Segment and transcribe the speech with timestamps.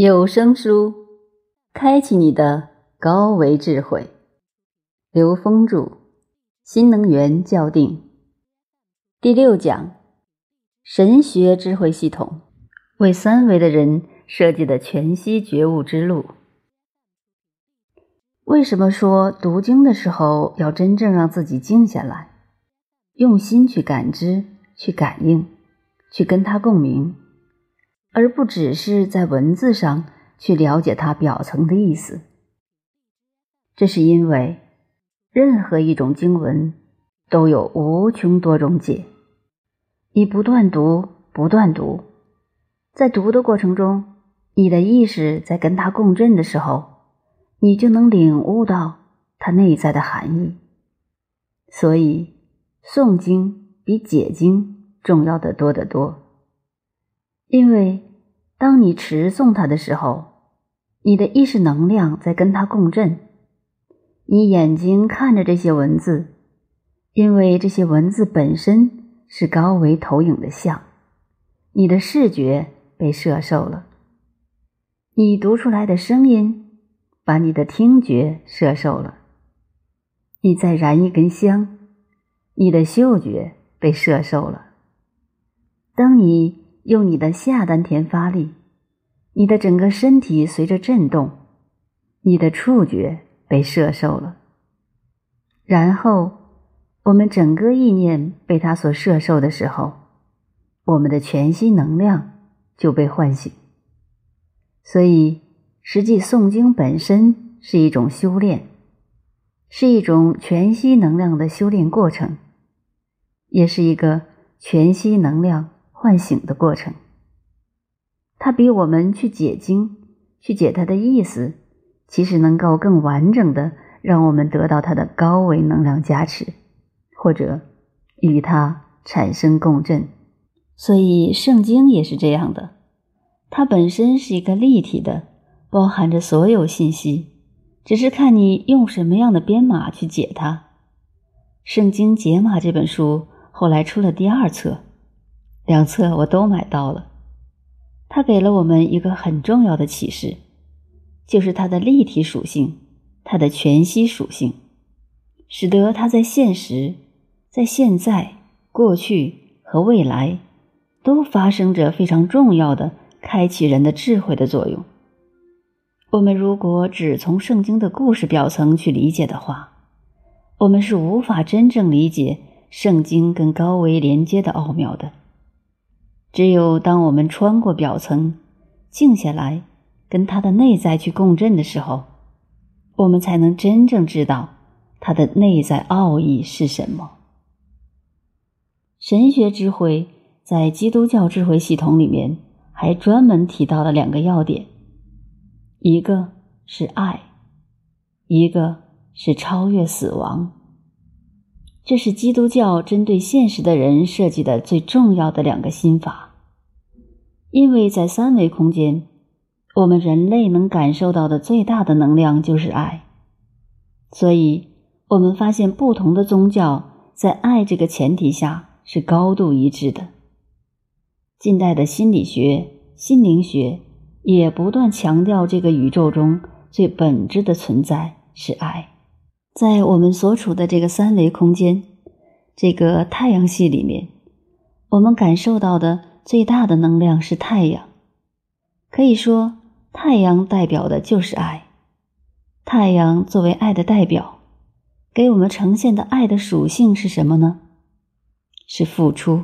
[0.00, 0.94] 有声书，
[1.72, 2.68] 开启你的
[3.00, 4.08] 高维智慧。
[5.10, 5.98] 刘峰著，
[6.62, 8.04] 新能源校定
[9.20, 9.96] 第六讲：
[10.84, 12.42] 神学智慧系统
[12.98, 16.26] 为三维的人设计的全息觉悟之路。
[18.44, 22.30] 为什么说读经的时候要真正让自己静下来，
[23.14, 24.44] 用心去感知、
[24.76, 25.48] 去感应、
[26.12, 27.16] 去跟他共鸣？
[28.12, 30.04] 而不只是在文字上
[30.38, 32.20] 去了解它表层的意思，
[33.76, 34.58] 这是因为
[35.30, 36.72] 任何一种经文
[37.28, 39.04] 都有无穷多种解。
[40.12, 42.02] 你不断读，不断读，
[42.92, 44.04] 在读的过程中，
[44.54, 46.84] 你的意识在跟它共振的时候，
[47.60, 48.98] 你就能领悟到
[49.38, 50.56] 它内在的含义。
[51.70, 52.34] 所以，
[52.82, 56.27] 诵经比解经重要的多得多。
[57.48, 58.02] 因为，
[58.58, 60.26] 当你持诵它的时候，
[61.02, 63.20] 你的意识能量在跟它共振。
[64.26, 66.34] 你眼睛看着这些文字，
[67.14, 68.90] 因为这些文字本身
[69.26, 70.82] 是高维投影的像，
[71.72, 72.66] 你的视觉
[72.98, 73.86] 被摄受了。
[75.14, 76.78] 你读出来的声音，
[77.24, 79.14] 把你的听觉摄受了。
[80.42, 81.78] 你再燃一根香，
[82.56, 84.66] 你的嗅觉被摄受了。
[85.96, 86.57] 当你。
[86.88, 88.54] 用你的下丹田发力，
[89.34, 91.30] 你的整个身体随着震动，
[92.22, 94.38] 你的触觉被摄受了。
[95.66, 96.32] 然后，
[97.02, 99.92] 我们整个意念被它所摄受的时候，
[100.86, 102.30] 我们的全息能量
[102.78, 103.52] 就被唤醒。
[104.82, 105.42] 所以，
[105.82, 108.66] 实际诵经本身是一种修炼，
[109.68, 112.38] 是一种全息能量的修炼过程，
[113.48, 114.22] 也是一个
[114.58, 115.68] 全息能量。
[116.08, 116.94] 唤醒的过程，
[118.38, 119.98] 它比我们去解经、
[120.40, 121.52] 去解它的意思，
[122.06, 126.54] 其实能够更完整的让我们得到它的高维能量加持，
[127.14, 127.60] 或者
[128.22, 130.08] 与它产生共振。
[130.76, 132.70] 所以圣经也是这样的，
[133.50, 135.24] 它本身是一个立体的，
[135.68, 137.34] 包含着所有信息，
[137.84, 140.52] 只是看你用什么样的编码去解它。
[141.64, 144.84] 《圣经解码》这本书后来出了第二册。
[145.68, 147.08] 两册我都买到了，
[148.08, 150.38] 它给了我们一个很重要的启示，
[151.26, 152.78] 就是它的立体属性，
[153.22, 154.54] 它的全息属性，
[155.46, 156.94] 使得它在现实、
[157.50, 158.32] 在现在、
[158.72, 160.38] 过去和未来，
[161.02, 164.82] 都发生着非常重要的开启人的智慧的作用。
[166.12, 169.72] 我们如果只从圣经的故事表层去理解的话，
[170.60, 172.38] 我们是无法真正理解
[172.70, 175.12] 圣经跟高维连接的奥妙的。
[176.32, 178.34] 只有当我们穿过表层，
[178.90, 179.62] 静下来，
[180.08, 182.04] 跟它的内在去共振的时候，
[182.96, 184.50] 我们才能真正知道
[185.00, 187.12] 它的内在奥义是什么。
[188.98, 190.08] 神学智慧
[190.42, 192.38] 在基督教智慧系统里面
[192.72, 194.66] 还专门提到了两个要点，
[195.78, 196.32] 一个
[196.66, 197.20] 是爱，
[198.26, 198.82] 一个
[199.14, 200.52] 是超越死亡。
[201.88, 206.34] 这是基督教针对现实的人设计的最重要的两个心法，
[207.50, 209.06] 因为在三维空间，
[209.74, 213.04] 我们人类能感受到的最大的能量就是爱，
[214.12, 214.68] 所以
[215.08, 220.08] 我们发现不同的宗教在爱这个前提下是高度一致的。
[221.38, 222.66] 近代的心理学、
[222.96, 223.80] 心灵学
[224.24, 226.38] 也不断强调，这个宇宙中
[226.70, 228.97] 最本质的存在是爱。
[229.58, 231.82] 在我们所处的这个三维空间，
[232.54, 234.06] 这个太阳系里面，
[234.90, 237.88] 我们感受到的最大的能量是太阳。
[238.88, 239.54] 可以说，
[239.92, 241.66] 太阳代表的就是爱。
[242.64, 244.38] 太阳作为爱的代表，
[245.12, 247.58] 给我们呈现的爱的属性是什么呢？
[248.68, 249.42] 是付出。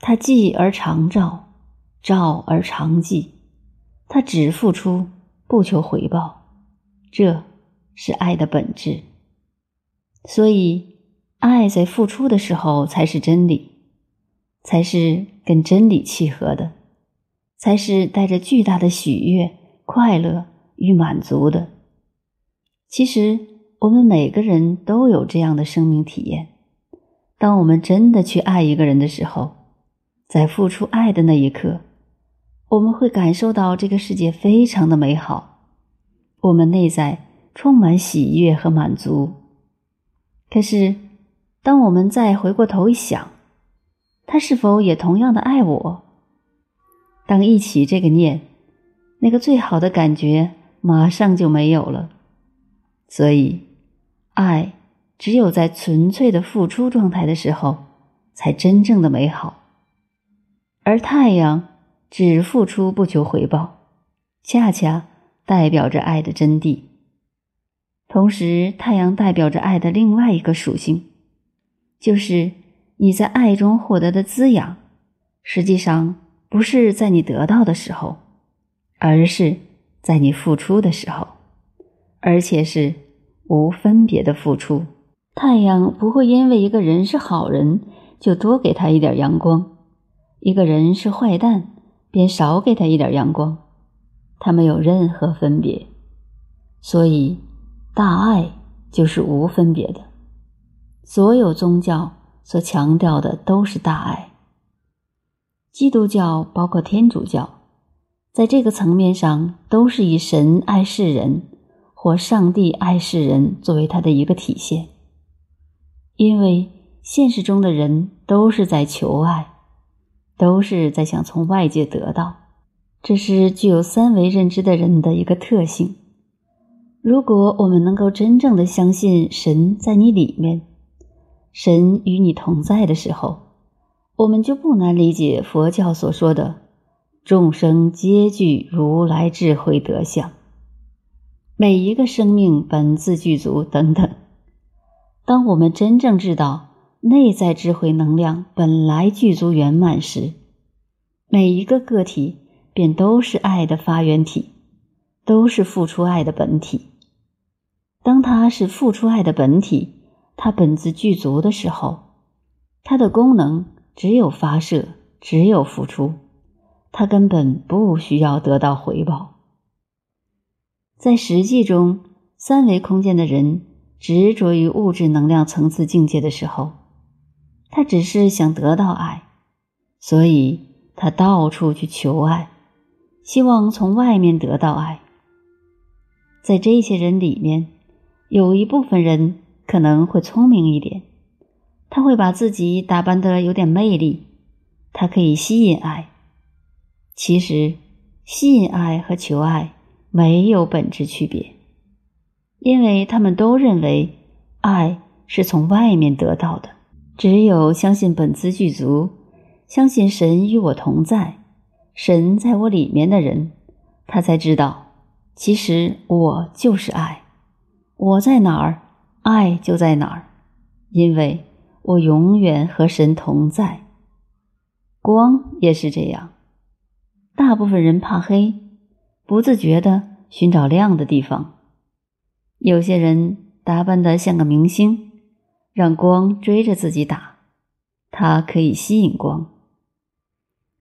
[0.00, 1.52] 它寂而常照，
[2.02, 3.28] 照而常寂。
[4.08, 5.06] 它只付出，
[5.46, 6.48] 不求回报。
[7.12, 7.44] 这。
[7.94, 9.00] 是爱的本质，
[10.24, 10.96] 所以
[11.38, 13.70] 爱在付出的时候才是真理，
[14.62, 16.72] 才是跟真理契合的，
[17.58, 19.50] 才是带着巨大的喜悦、
[19.84, 20.46] 快乐
[20.76, 21.68] 与满足的。
[22.88, 23.38] 其实
[23.80, 26.48] 我们每个人都有这样的生命体验：
[27.38, 29.52] 当我们真的去爱一个人的时候，
[30.28, 31.80] 在付出爱的那一刻，
[32.68, 35.66] 我们会感受到这个世界非常的美好，
[36.40, 37.26] 我们内在。
[37.54, 39.32] 充满喜悦和满足。
[40.50, 40.94] 可是，
[41.62, 43.28] 当我们再回过头一想，
[44.26, 46.02] 他是否也同样的爱我？
[47.26, 48.40] 当一起这个念，
[49.20, 50.50] 那个最好的感觉
[50.80, 52.10] 马上就没有了。
[53.08, 53.60] 所以，
[54.34, 54.72] 爱
[55.18, 57.84] 只有在纯粹的付出状态的时候，
[58.34, 59.62] 才真正的美好。
[60.82, 61.68] 而太阳
[62.10, 63.78] 只付出不求回报，
[64.42, 65.06] 恰恰
[65.46, 66.80] 代表着爱的真谛。
[68.12, 71.04] 同时，太阳代表着爱的另外一个属性，
[71.98, 72.50] 就是
[72.98, 74.76] 你在爱中获得的滋养，
[75.42, 76.16] 实际上
[76.50, 78.18] 不是在你得到的时候，
[78.98, 79.56] 而是
[80.02, 81.26] 在你付出的时候，
[82.20, 82.94] 而且是。
[83.48, 84.84] 无分别的付出，
[85.34, 87.80] 太阳不会因为一个人是好人
[88.18, 89.76] 就多给他一点阳光，
[90.40, 91.72] 一个人是坏蛋
[92.10, 93.58] 便少给他一点阳光，
[94.38, 95.86] 他没有任何分别。
[96.80, 97.40] 所以，
[97.94, 98.52] 大爱
[98.90, 100.00] 就是无分别的。
[101.04, 102.12] 所有宗教
[102.42, 104.32] 所强调的都是大爱。
[105.72, 107.48] 基督教包括天主教，
[108.32, 111.48] 在这个层面上都是以神爱世人。
[111.94, 114.88] 或上帝爱世人作为他的一个体现，
[116.16, 116.68] 因为
[117.00, 119.52] 现实中的人都是在求爱，
[120.36, 122.34] 都是在想从外界得到，
[123.04, 125.94] 这是具有三维认知的人的一个特性。
[127.02, 130.62] 如果我们能够真正的相信神在你里面，
[131.52, 133.40] 神与你同在的时候，
[134.14, 136.60] 我们就不难理解佛教所说的
[137.26, 140.30] “众生皆具如来智慧德相”。
[141.58, 144.08] 每一个生命本自具足等等。
[145.24, 146.68] 当我们真正知道
[147.00, 150.34] 内在智慧能量本来具足圆满时，
[151.28, 152.36] 每一个个体
[152.72, 154.50] 便都是爱的发源体，
[155.24, 156.91] 都是付出爱的本体。
[158.02, 159.94] 当它是付出爱的本体，
[160.36, 162.00] 它本自具足的时候，
[162.82, 164.88] 它的功能只有发射，
[165.20, 166.14] 只有付出，
[166.90, 169.36] 它根本不需要得到回报。
[170.98, 172.00] 在实际中，
[172.36, 173.62] 三维空间的人
[173.98, 176.72] 执着于物质能量层次境界的时候，
[177.70, 179.22] 他只是想得到爱，
[180.00, 180.60] 所以
[180.96, 182.50] 他到处去求爱，
[183.22, 185.00] 希望从外面得到爱。
[186.42, 187.68] 在这些人里面，
[188.32, 189.34] 有一部分人
[189.66, 191.02] 可能会聪明一点，
[191.90, 194.22] 他会把自己打扮得有点魅力，
[194.94, 196.08] 他可以吸引爱。
[197.14, 197.74] 其实，
[198.24, 199.74] 吸引爱和求爱。
[200.10, 201.56] 没有本质区别，
[202.58, 204.10] 因为他们都认为
[204.62, 206.70] 爱是从外面得到的。
[207.18, 209.10] 只有相信本自具足，
[209.66, 211.38] 相信神与我同在，
[211.94, 213.52] 神在我里面的人，
[214.06, 214.86] 他才知道，
[215.34, 217.21] 其实我就是爱，
[218.04, 218.82] 我在哪儿，
[219.22, 220.26] 爱就在哪儿，
[220.90, 221.44] 因为
[221.82, 223.82] 我永远和神同在。
[225.00, 226.32] 光也是这样，
[227.36, 228.54] 大部分人怕黑。
[229.24, 231.58] 不自觉地寻找亮的地方，
[232.58, 235.12] 有些人打扮得像个明星，
[235.72, 237.36] 让光追着自己打，
[238.10, 239.46] 它可以吸引光。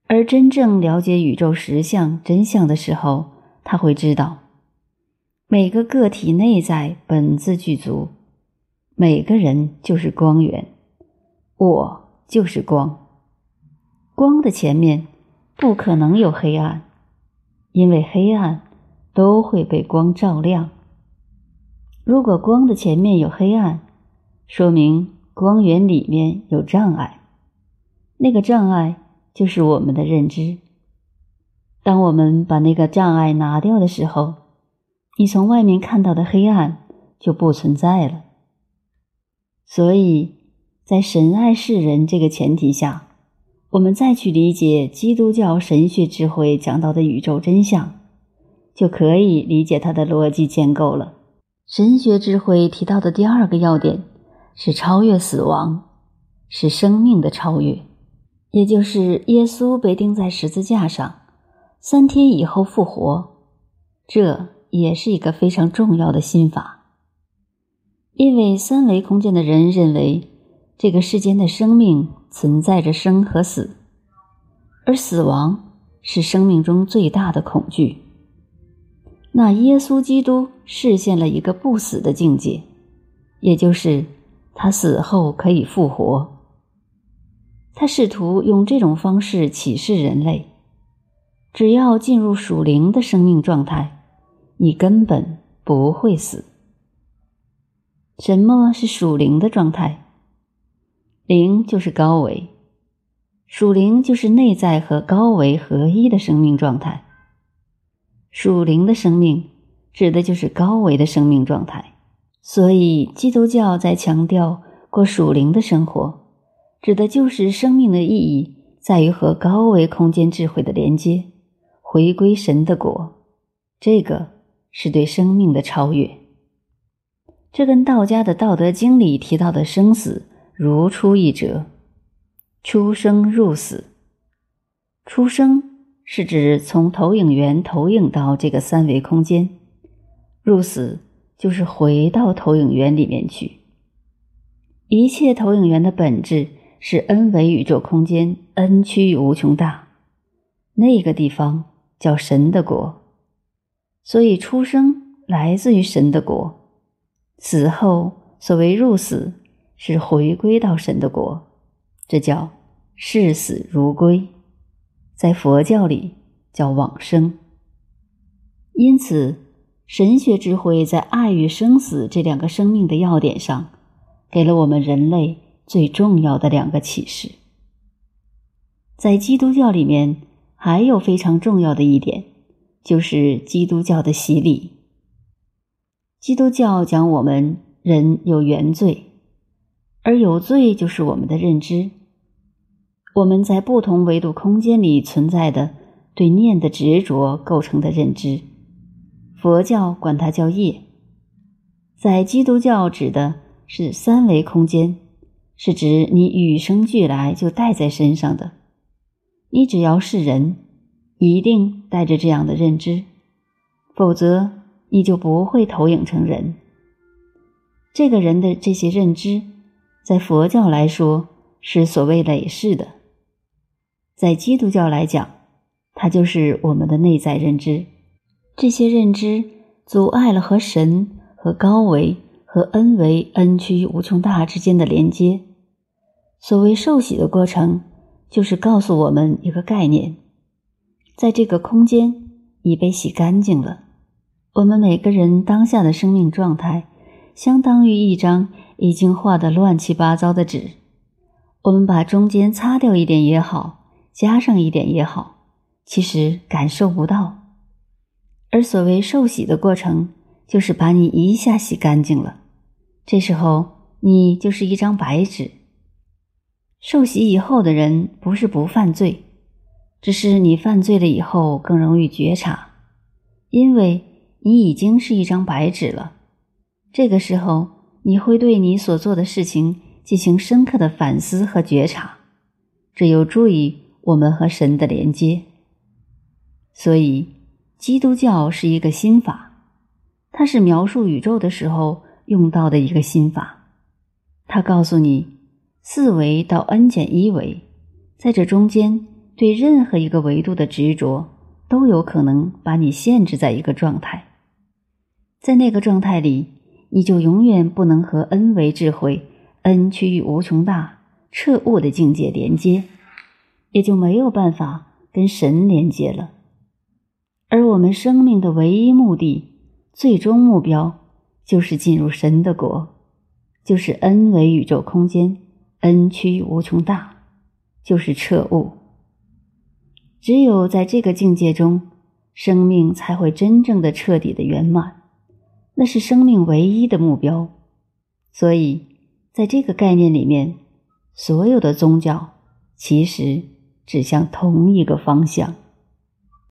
[0.08, 3.30] 而真正了解宇宙实相真相的时候，
[3.64, 4.40] 他会知道，
[5.54, 8.08] 每个个体内在本自具足，
[8.96, 10.66] 每个人就是光源，
[11.58, 13.10] 我就是光，
[14.16, 15.08] 光的前面
[15.58, 16.84] 不可能有黑暗。
[17.74, 18.62] 因为黑暗
[19.14, 20.70] 都会被光照亮。
[22.06, 23.82] 如果光的前面有黑暗，
[24.48, 27.20] 说明光源里面有障碍。
[28.16, 28.96] 那个障碍
[29.34, 30.60] 就是我们的认知。
[31.84, 34.36] 当我们把那个障碍拿掉的时候，
[35.22, 36.80] 你从外面看到的黑暗
[37.20, 38.24] 就不存在了。
[39.68, 40.38] 所以
[40.84, 43.08] 在神爱世人这个前提下。
[43.70, 48.00] 我们再去理解基督教神学智慧讲到的宇宙真相，
[48.74, 51.14] 就可以理解它的逻辑建构了。
[51.68, 54.04] 神学智慧提到的第二个要点
[54.56, 55.84] 是超越死亡，
[56.50, 57.84] 是生命的超越，
[58.50, 61.20] 也就是耶稣被钉在十字架上，
[61.80, 63.38] 三天以后复活。
[64.08, 66.86] 这也是一个非常重要的心法，
[68.14, 70.28] 因为三维空间的人认为
[70.78, 72.10] 这个世间的生命。
[72.34, 73.76] 存在着生和死，
[74.86, 75.66] 而死亡
[76.02, 77.98] 是生命中最大的恐惧。
[79.34, 82.64] 那耶稣基督实现了一个不死的境界，
[83.42, 84.06] 也就是
[84.56, 86.38] 他死后可以复活。
[87.76, 90.48] 他试图用这种方式启示人类：
[91.52, 94.01] 只要进入属灵的生命状态，
[94.64, 96.46] 你根本不会死。
[98.20, 100.06] 什么是属灵的状态？
[101.26, 102.48] 灵就是高维，
[103.48, 107.06] 属灵就是内在和高维合一的生命状态。
[108.30, 109.50] 属灵的生命
[109.94, 111.96] 指的就是高维的生命状态。
[112.44, 116.20] 所以，基督教在强调过属灵的生活，
[116.84, 121.24] 指的就是生命的意义在于和高维空间智慧的连接，
[121.82, 123.16] 回归神的国。
[123.80, 124.41] 这个
[124.72, 126.18] 是对生命的超越。
[127.52, 131.66] 这跟道家的《道德经》里提到的生死如出一辙。
[132.64, 133.86] 出生入死，
[135.08, 135.64] 出生
[136.04, 139.50] 是指从投影源投影到这个三维空间，
[140.44, 141.00] 入死
[141.40, 143.62] 就是回到投影源里面去。
[144.90, 146.50] 一切投影源的本质
[146.80, 149.88] 是 n 维宇宙空间，n 趋无穷大，
[150.76, 151.64] 那个地方
[151.98, 153.01] 叫神的国。
[154.04, 156.70] 所以出生来自于神的国，
[157.38, 159.34] 死后所谓入死
[159.78, 161.48] 是回归到神的国。
[162.08, 162.50] 这叫
[162.96, 164.28] 视死如归，
[165.16, 166.16] 在佛教里
[166.52, 167.38] 叫往生。
[168.74, 169.36] 因此，
[169.86, 173.70] 神学智慧在爱与生死这两个生命的要点上，
[174.30, 177.32] 给了我们人类最重要的两个启示。
[178.98, 180.22] 在基督教里面，
[180.56, 182.26] 还有非常重要的一点，
[182.84, 184.72] 就是基督教的洗礼。
[186.20, 189.06] 基督教讲我们人有原罪，
[190.04, 191.90] 而有罪就是我们的认知。
[193.16, 195.76] 我们在不同维度空间里存在的
[196.16, 198.42] 对念的执着构成的认知，
[199.42, 200.84] 佛教管它叫业，
[202.00, 204.98] 在基督教指的是三维空间，
[205.58, 208.52] 是指你与生俱来就带在身上的。
[209.50, 210.56] 你只要是人，
[211.28, 213.04] 一定带着这样的认知，
[213.96, 214.50] 否则
[214.90, 216.56] 你就不会投影成人。
[217.94, 219.44] 这个人的这些认知，
[220.04, 221.28] 在佛教来说
[221.62, 222.88] 是所谓累世的。
[224.16, 225.30] 在基督教来讲，
[225.94, 227.86] 它就是我们的内在认知。
[228.56, 229.44] 这些认知
[229.86, 235.42] 阻碍了和神、和高维、和 n 维、n 区无穷大之间的连接。
[236.40, 237.82] 所谓受洗的过程，
[238.30, 240.16] 就是告诉我们一个概念：
[241.22, 242.32] 在这个空间
[242.64, 243.82] 已被洗干净了。
[244.54, 246.88] 我们每个人当下的生命状态，
[247.36, 250.72] 相当于一张已经画得乱七八糟的纸。
[251.62, 253.84] 我们把中间擦掉一点也好。
[254.12, 255.36] 加上一点也好，
[255.86, 257.36] 其实感受不到。
[258.50, 260.10] 而所谓受洗的过程，
[260.48, 262.38] 就是把你一下洗干净了。
[263.06, 265.52] 这时候你就是一张白纸。
[266.80, 269.26] 受洗以后的人不是不犯罪，
[270.02, 272.70] 只是你犯罪了以后更容易觉察，
[273.50, 274.04] 因为
[274.40, 276.14] 你已经是一张白纸了。
[276.92, 277.70] 这个时候
[278.04, 282.18] 你会对你所做的事情进行深刻的反思和觉察，
[282.96, 283.80] 这有助于。
[284.04, 285.44] 我们和神的连接，
[286.74, 287.28] 所以
[287.78, 289.68] 基督教是一个心法，
[290.32, 293.68] 它是描述宇宙的时候用到的一个心法。
[294.48, 295.28] 它告诉你，
[295.84, 297.62] 四维到 n 减一维，
[298.18, 299.06] 在这中间
[299.42, 301.30] 对任何一个维度的执着，
[301.68, 304.26] 都有可能把你限制在一个状态，
[305.40, 306.46] 在那个状态里，
[306.90, 309.26] 你就永远不能和 n 维智慧、
[309.64, 311.00] n 趋于无穷大
[311.32, 312.84] 彻悟的境界连接。
[313.72, 316.34] 也就没有办法跟神连接了，
[317.50, 319.56] 而我们生命的唯一目的、
[319.92, 321.00] 最终目标，
[321.44, 322.90] 就是进入神的国，
[323.66, 325.38] 就是 n 维宇宙空间
[325.80, 327.24] ，n 趋于无穷大，
[327.84, 328.74] 就是彻悟。
[330.22, 331.82] 只有在这个境界中，
[332.34, 335.02] 生命才会真正的、彻底的圆满，
[335.76, 337.50] 那是生命唯一的目标。
[338.32, 338.86] 所以，
[339.34, 340.56] 在这个概念里面，
[341.14, 342.30] 所有的宗教
[342.78, 343.44] 其实。
[343.84, 345.56] 指向同一个方向。